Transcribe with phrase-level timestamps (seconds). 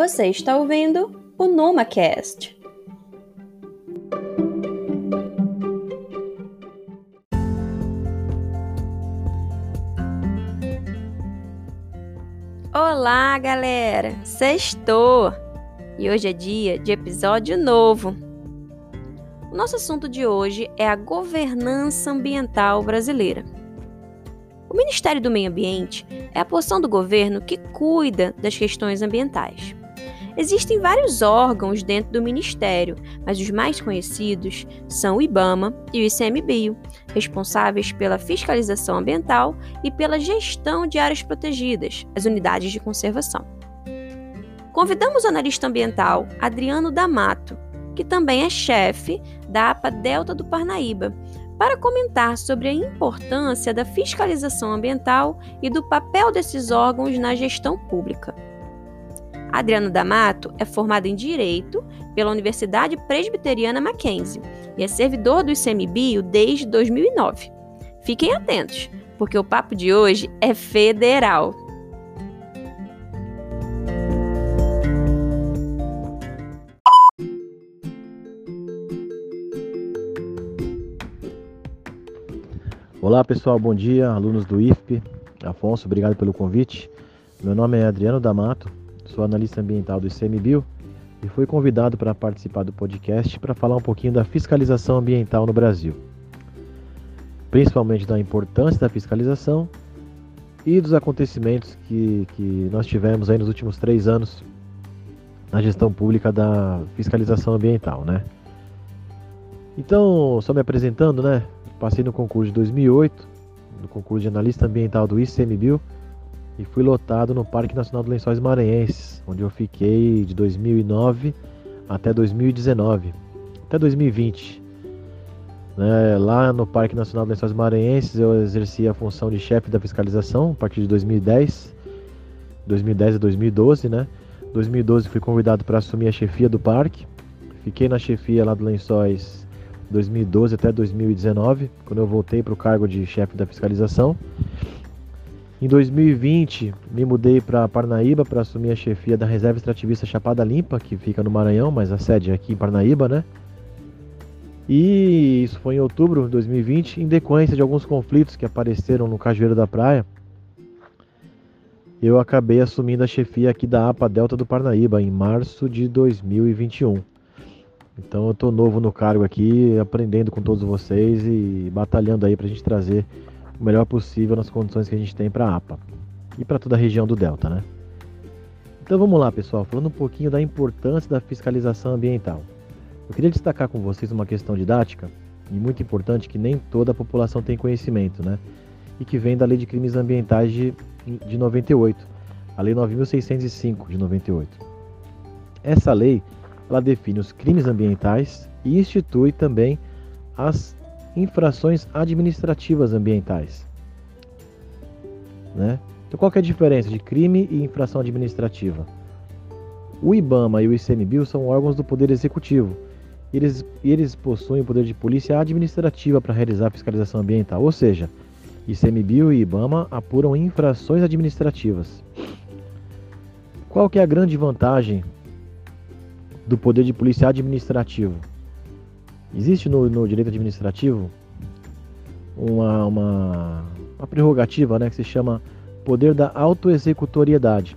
[0.00, 2.58] Você está ouvindo o NomaCast.
[12.72, 14.16] Olá, galera!
[14.24, 15.34] Sextou!
[15.98, 18.16] E hoje é dia de episódio novo.
[19.52, 23.44] O nosso assunto de hoje é a governança ambiental brasileira.
[24.66, 29.78] O Ministério do Meio Ambiente é a porção do governo que cuida das questões ambientais.
[30.40, 36.06] Existem vários órgãos dentro do Ministério, mas os mais conhecidos são o IBAMA e o
[36.06, 36.78] ICMBio,
[37.12, 43.44] responsáveis pela fiscalização ambiental e pela gestão de áreas protegidas, as unidades de conservação.
[44.72, 47.58] Convidamos o analista ambiental Adriano D'Amato,
[47.94, 51.14] que também é chefe da APA Delta do Parnaíba,
[51.58, 57.76] para comentar sobre a importância da fiscalização ambiental e do papel desses órgãos na gestão
[57.76, 58.34] pública.
[59.52, 61.84] Adriano D'Amato é formado em Direito
[62.14, 64.42] pela Universidade Presbiteriana Mackenzie
[64.76, 67.50] e é servidor do ICMBio desde 2009.
[68.02, 71.54] Fiquem atentos, porque o papo de hoje é federal.
[83.02, 85.02] Olá pessoal, bom dia, alunos do IFP.
[85.42, 86.90] Afonso, obrigado pelo convite.
[87.42, 88.70] Meu nome é Adriano D'Amato,
[89.10, 90.64] sou analista ambiental do ICMBio
[91.22, 95.52] e fui convidado para participar do podcast para falar um pouquinho da fiscalização ambiental no
[95.52, 95.94] Brasil.
[97.50, 99.68] Principalmente da importância da fiscalização
[100.64, 104.42] e dos acontecimentos que, que nós tivemos aí nos últimos três anos
[105.50, 108.22] na gestão pública da fiscalização ambiental, né?
[109.76, 111.42] Então, só me apresentando, né?
[111.78, 113.28] Passei no concurso de 2008,
[113.82, 115.80] no concurso de analista ambiental do ICMBio,
[116.60, 121.34] e fui lotado no Parque Nacional dos Lençóis Maranhenses, onde eu fiquei de 2009
[121.88, 123.14] até 2019,
[123.66, 124.60] até 2020.
[125.74, 129.80] Né, lá no Parque Nacional dos Lençóis Maranhenses eu exerci a função de chefe da
[129.80, 131.74] fiscalização a partir de 2010,
[132.66, 134.06] 2010 a 2012, né?
[134.52, 137.06] 2012 fui convidado para assumir a chefia do parque.
[137.64, 139.46] Fiquei na chefia lá do Lençóis
[139.90, 144.14] 2012 até 2019, quando eu voltei para o cargo de chefe da fiscalização.
[145.60, 150.80] Em 2020, me mudei para Parnaíba para assumir a chefia da Reserva Extrativista Chapada Limpa,
[150.80, 153.22] que fica no Maranhão, mas a sede é aqui em Parnaíba, né?
[154.66, 159.18] E isso foi em outubro de 2020, em decorrência de alguns conflitos que apareceram no
[159.18, 160.06] Cajueiro da Praia.
[162.00, 167.02] Eu acabei assumindo a chefia aqui da APA Delta do Parnaíba em março de 2021.
[167.98, 172.46] Então eu tô novo no cargo aqui, aprendendo com todos vocês e batalhando aí para
[172.46, 173.04] a gente trazer
[173.60, 175.78] o melhor possível nas condições que a gente tem para a APA
[176.38, 177.62] e para toda a região do Delta, né?
[178.82, 182.42] Então vamos lá, pessoal, falando um pouquinho da importância da fiscalização ambiental.
[183.08, 185.10] Eu queria destacar com vocês uma questão didática
[185.50, 188.38] e muito importante que nem toda a população tem conhecimento, né?
[188.98, 190.74] E que vem da Lei de Crimes Ambientais de,
[191.26, 192.06] de 98,
[192.56, 194.48] a Lei 9605 de 98.
[195.62, 196.22] Essa lei
[196.68, 199.78] ela define os crimes ambientais e institui também
[200.36, 200.74] as
[201.16, 203.66] infrações administrativas ambientais.
[205.54, 205.78] Né?
[206.06, 208.86] Então, qual é a diferença de crime e infração administrativa?
[210.02, 212.76] O IBAMA e o ICMBio são órgãos do Poder Executivo.
[213.32, 218.08] Eles, eles possuem o poder de polícia administrativa para realizar a fiscalização ambiental, ou seja,
[218.66, 222.02] ICMBio e IBAMA apuram infrações administrativas.
[223.68, 225.04] Qual que é a grande vantagem
[226.50, 228.16] do poder de polícia administrativo.
[229.34, 231.10] Existe no, no direito administrativo
[232.36, 233.64] uma, uma,
[233.98, 235.40] uma, prerrogativa né, que se chama
[235.84, 237.76] poder da autoexecutoriedade.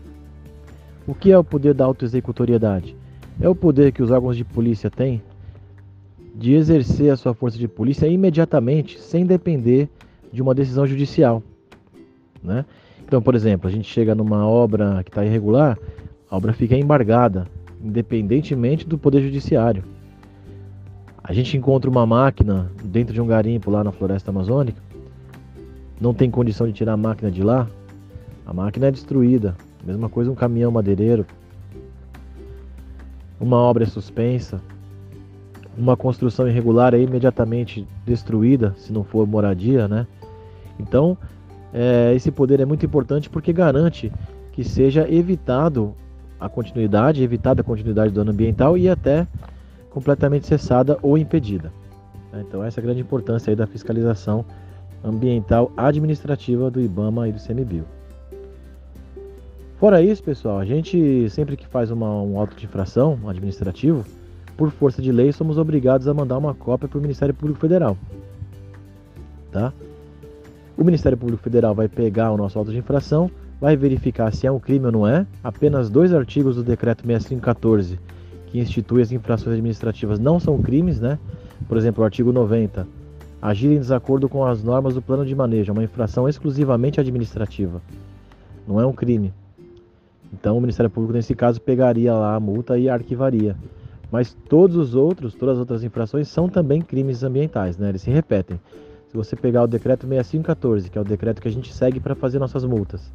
[1.05, 2.95] O que é o poder da autoexecutoriedade?
[3.41, 5.21] É o poder que os órgãos de polícia têm
[6.35, 9.87] de exercer a sua força de polícia imediatamente, sem depender
[10.31, 11.43] de uma decisão judicial.
[12.41, 12.65] Né?
[13.05, 15.77] Então, por exemplo, a gente chega numa obra que está irregular,
[16.29, 17.47] a obra fica embargada,
[17.83, 19.83] independentemente do poder judiciário.
[21.23, 24.81] A gente encontra uma máquina dentro de um garimpo lá na floresta amazônica,
[25.99, 27.67] não tem condição de tirar a máquina de lá,
[28.45, 29.55] a máquina é destruída.
[29.85, 31.25] Mesma coisa um caminhão madeireiro.
[33.39, 34.61] Uma obra é suspensa,
[35.77, 40.05] uma construção irregular é imediatamente destruída, se não for moradia, né?
[40.79, 41.17] Então,
[41.73, 44.11] é, esse poder é muito importante porque garante
[44.51, 45.93] que seja evitado
[46.39, 49.25] a continuidade, evitada a continuidade do dano ambiental e até
[49.93, 51.71] completamente cessada ou impedida.
[52.31, 52.43] Né?
[52.47, 54.43] Então essa é a grande importância aí da fiscalização
[55.03, 57.85] ambiental administrativa do IBAMA e do CMBio.
[59.77, 64.05] Fora isso, pessoal, a gente sempre que faz uma, um auto de infração administrativo,
[64.55, 67.97] por força de lei, somos obrigados a mandar uma cópia para o Ministério Público Federal.
[69.51, 69.73] Tá?
[70.77, 73.29] O Ministério Público Federal vai pegar o nosso auto de infração,
[73.59, 75.27] vai verificar se é um crime ou não é.
[75.43, 77.99] Apenas dois artigos do Decreto 6514
[78.53, 81.17] que institui as infrações administrativas não são crimes, né?
[81.67, 82.87] Por exemplo, o artigo 90.
[83.41, 87.81] Agir em desacordo com as normas do plano de manejo é uma infração exclusivamente administrativa.
[88.67, 89.33] Não é um crime.
[90.31, 93.55] Então o Ministério Público, nesse caso, pegaria lá a multa e arquivaria.
[94.11, 97.89] Mas todos os outros, todas as outras infrações são também crimes ambientais, né?
[97.89, 98.59] Eles se repetem.
[99.07, 102.13] Se você pegar o decreto 6514, que é o decreto que a gente segue para
[102.13, 103.11] fazer nossas multas,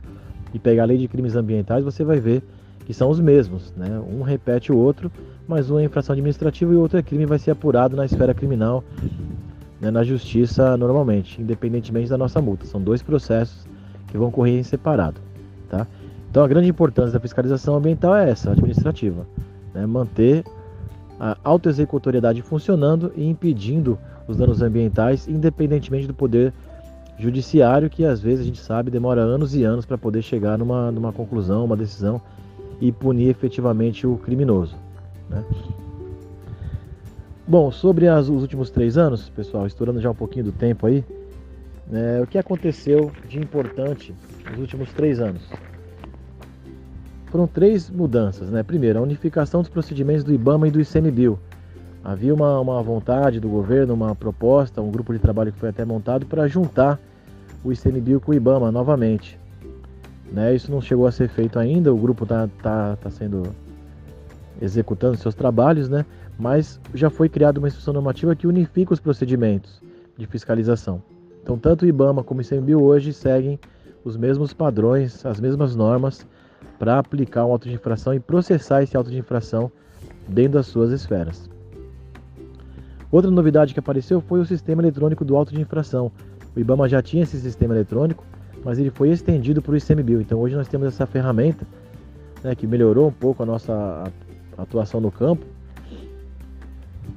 [0.53, 2.43] e pegar a lei de crimes ambientais, você vai ver
[2.89, 4.01] que são os mesmos, né?
[4.01, 5.13] Um repete o outro,
[5.47, 8.33] mas um é infração administrativa e o outro é crime vai ser apurado na esfera
[8.33, 8.83] criminal,
[9.79, 12.65] né, na justiça normalmente, independentemente da nossa multa.
[12.65, 13.67] São dois processos
[14.07, 15.21] que vão correr em separado,
[15.69, 15.87] tá?
[16.31, 19.27] Então a grande importância da fiscalização ambiental é essa, administrativa,
[19.75, 19.85] né?
[19.85, 20.43] manter
[21.21, 26.55] a autoexecutoriedade funcionando e impedindo os danos ambientais, independentemente do poder
[27.19, 30.91] judiciário, que às vezes a gente sabe demora anos e anos para poder chegar numa,
[30.91, 32.19] numa conclusão, uma decisão
[32.81, 34.77] e punir efetivamente o criminoso.
[35.29, 35.45] Né?
[37.47, 41.05] Bom, sobre as, os últimos três anos, pessoal, estourando já um pouquinho do tempo aí,
[41.87, 44.15] né, o que aconteceu de importante
[44.51, 45.43] nos últimos três anos?
[47.27, 48.63] Foram três mudanças, né?
[48.63, 51.39] Primeiro, a unificação dos procedimentos do IBAMA e do ICMBio.
[52.03, 55.85] Havia uma, uma vontade do governo, uma proposta, um grupo de trabalho que foi até
[55.85, 56.99] montado para juntar
[57.63, 59.39] o ICMBio com o IBAMA novamente.
[60.33, 60.55] Né?
[60.55, 63.43] Isso não chegou a ser feito ainda, o grupo está tá, tá sendo
[64.61, 66.05] executando seus trabalhos, né?
[66.39, 69.81] mas já foi criada uma instrução normativa que unifica os procedimentos
[70.17, 71.03] de fiscalização.
[71.43, 73.59] Então, tanto o IBAMA como o ICMBio hoje seguem
[74.05, 76.27] os mesmos padrões, as mesmas normas
[76.79, 79.71] para aplicar um auto de infração e processar esse auto de infração
[80.29, 81.49] dentro das suas esferas.
[83.11, 86.13] Outra novidade que apareceu foi o sistema eletrônico do auto de infração.
[86.55, 88.25] O IBAMA já tinha esse sistema eletrônico,
[88.65, 90.21] mas ele foi estendido para o ICMBio.
[90.21, 91.67] Então hoje nós temos essa ferramenta
[92.43, 94.11] né, que melhorou um pouco a nossa
[94.57, 95.45] atuação no campo,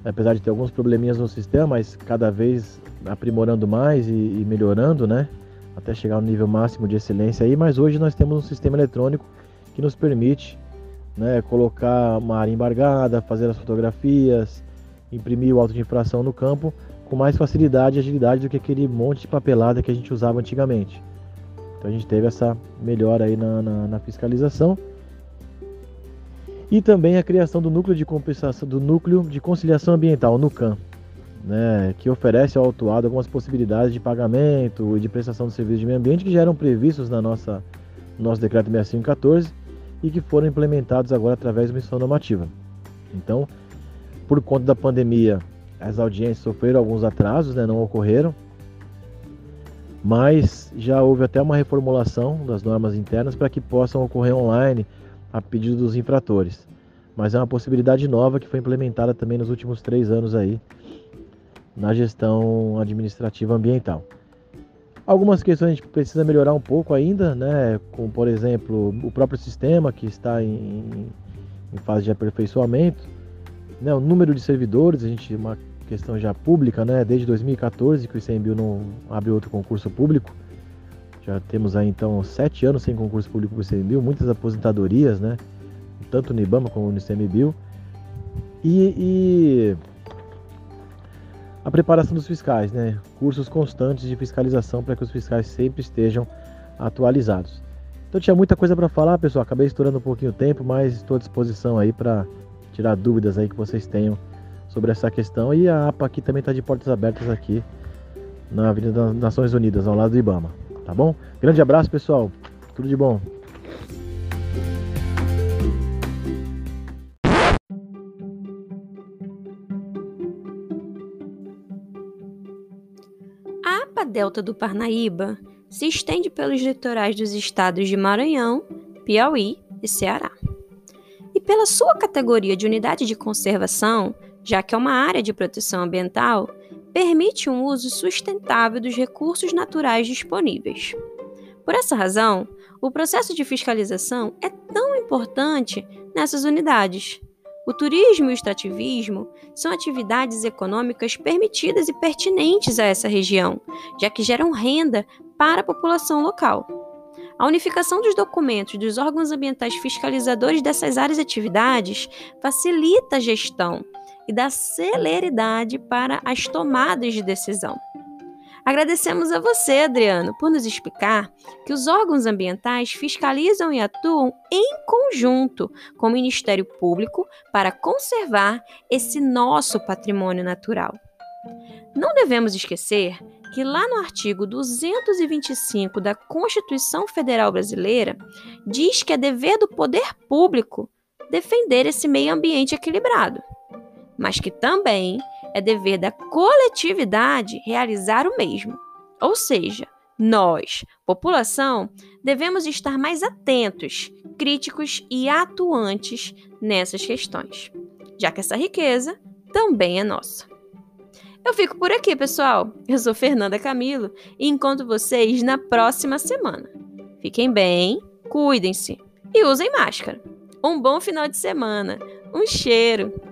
[0.03, 5.07] apesar de ter alguns probleminhas no sistema, mas cada vez aprimorando mais e, e melhorando,
[5.07, 5.27] né,
[5.75, 7.55] até chegar ao nível máximo de excelência aí.
[7.55, 9.25] Mas hoje nós temos um sistema eletrônico
[9.73, 10.57] que nos permite
[11.17, 14.63] né, colocar uma área embargada, fazer as fotografias,
[15.11, 16.73] imprimir o auto de infração no campo
[17.05, 20.39] com mais facilidade e agilidade do que aquele monte de papelada que a gente usava
[20.39, 21.03] antigamente.
[21.81, 24.77] Então a gente teve essa melhora aí na, na, na fiscalização.
[26.69, 30.77] E também a criação do núcleo de compensação, do núcleo de conciliação ambiental, NUCAM,
[31.43, 35.87] né, que oferece ao autuado algumas possibilidades de pagamento e de prestação de serviços de
[35.87, 37.63] meio ambiente que já eram previstos na nossa
[38.17, 39.51] no nosso decreto 6514
[40.03, 42.47] e que foram implementados agora através de uma missão normativa.
[43.11, 43.47] Então,
[44.27, 45.39] por conta da pandemia,
[45.79, 48.35] as audiências sofreram alguns atrasos, né, não ocorreram,
[50.03, 54.85] mas já houve até uma reformulação das normas internas para que possam ocorrer online
[55.31, 56.67] a pedido dos infratores.
[57.15, 60.59] Mas é uma possibilidade nova que foi implementada também nos últimos três anos aí
[61.75, 64.03] na gestão administrativa ambiental.
[65.05, 67.79] Algumas questões a gente precisa melhorar um pouco ainda, né?
[67.91, 71.07] Como por exemplo o próprio sistema que está em,
[71.73, 73.07] em fase de aperfeiçoamento,
[73.81, 73.93] né?
[73.93, 75.57] O número de servidores, a gente uma
[75.91, 77.03] questão já pública, né?
[77.03, 80.33] Desde 2014 que o ICMBio não abre outro concurso público.
[81.25, 85.35] Já temos aí então sete anos sem concurso público para o ICMBio, muitas aposentadorias, né?
[86.09, 87.53] Tanto no IBAMA como no ICMBio.
[88.63, 89.77] E, e
[91.65, 92.97] a preparação dos fiscais, né?
[93.19, 96.25] Cursos constantes de fiscalização para que os fiscais sempre estejam
[96.79, 97.61] atualizados.
[98.07, 99.43] Então tinha muita coisa para falar, pessoal.
[99.43, 102.25] Acabei estourando um pouquinho o tempo, mas estou à disposição aí para
[102.71, 104.17] tirar dúvidas aí que vocês tenham
[104.71, 105.53] sobre essa questão.
[105.53, 107.63] E a APA aqui também está de portas abertas aqui
[108.49, 110.51] na Avenida das Nações Unidas, ao lado do IBAMA.
[110.85, 111.15] Tá bom?
[111.39, 112.31] Grande abraço, pessoal.
[112.75, 113.21] Tudo de bom.
[123.65, 125.37] A APA Delta do Parnaíba
[125.69, 128.63] se estende pelos litorais dos estados de Maranhão,
[129.05, 130.31] Piauí e Ceará.
[131.33, 134.13] E pela sua categoria de unidade de conservação,
[134.43, 136.49] já que é uma área de proteção ambiental,
[136.93, 140.93] permite um uso sustentável dos recursos naturais disponíveis.
[141.63, 142.47] Por essa razão,
[142.81, 147.21] o processo de fiscalização é tão importante nessas unidades.
[147.67, 153.61] O turismo e o extrativismo são atividades econômicas permitidas e pertinentes a essa região,
[153.99, 155.05] já que geram renda
[155.37, 156.65] para a população local.
[157.37, 162.09] A unificação dos documentos dos órgãos ambientais fiscalizadores dessas áreas de atividades
[162.41, 163.85] facilita a gestão
[164.31, 167.77] e dá celeridade para as tomadas de decisão.
[168.63, 171.29] Agradecemos a você, Adriano, por nos explicar
[171.65, 178.63] que os órgãos ambientais fiscalizam e atuam em conjunto com o Ministério Público para conservar
[178.89, 180.93] esse nosso patrimônio natural.
[181.93, 183.17] Não devemos esquecer
[183.53, 188.15] que lá no artigo 225 da Constituição Federal Brasileira
[188.65, 190.89] diz que é dever do poder público
[191.29, 193.41] defender esse meio ambiente equilibrado,
[194.21, 195.17] mas que também
[195.53, 198.77] é dever da coletividade realizar o mesmo.
[199.19, 199.87] Ou seja,
[200.17, 201.89] nós, população,
[202.23, 207.71] devemos estar mais atentos, críticos e atuantes nessas questões,
[208.19, 209.19] já que essa riqueza
[209.51, 210.45] também é nossa.
[211.43, 212.71] Eu fico por aqui, pessoal.
[212.87, 216.69] Eu sou Fernanda Camilo e encontro vocês na próxima semana.
[217.19, 217.99] Fiquem bem,
[218.29, 218.99] cuidem-se
[219.33, 220.21] e usem máscara.
[220.63, 221.97] Um bom final de semana.
[222.31, 223.30] Um cheiro!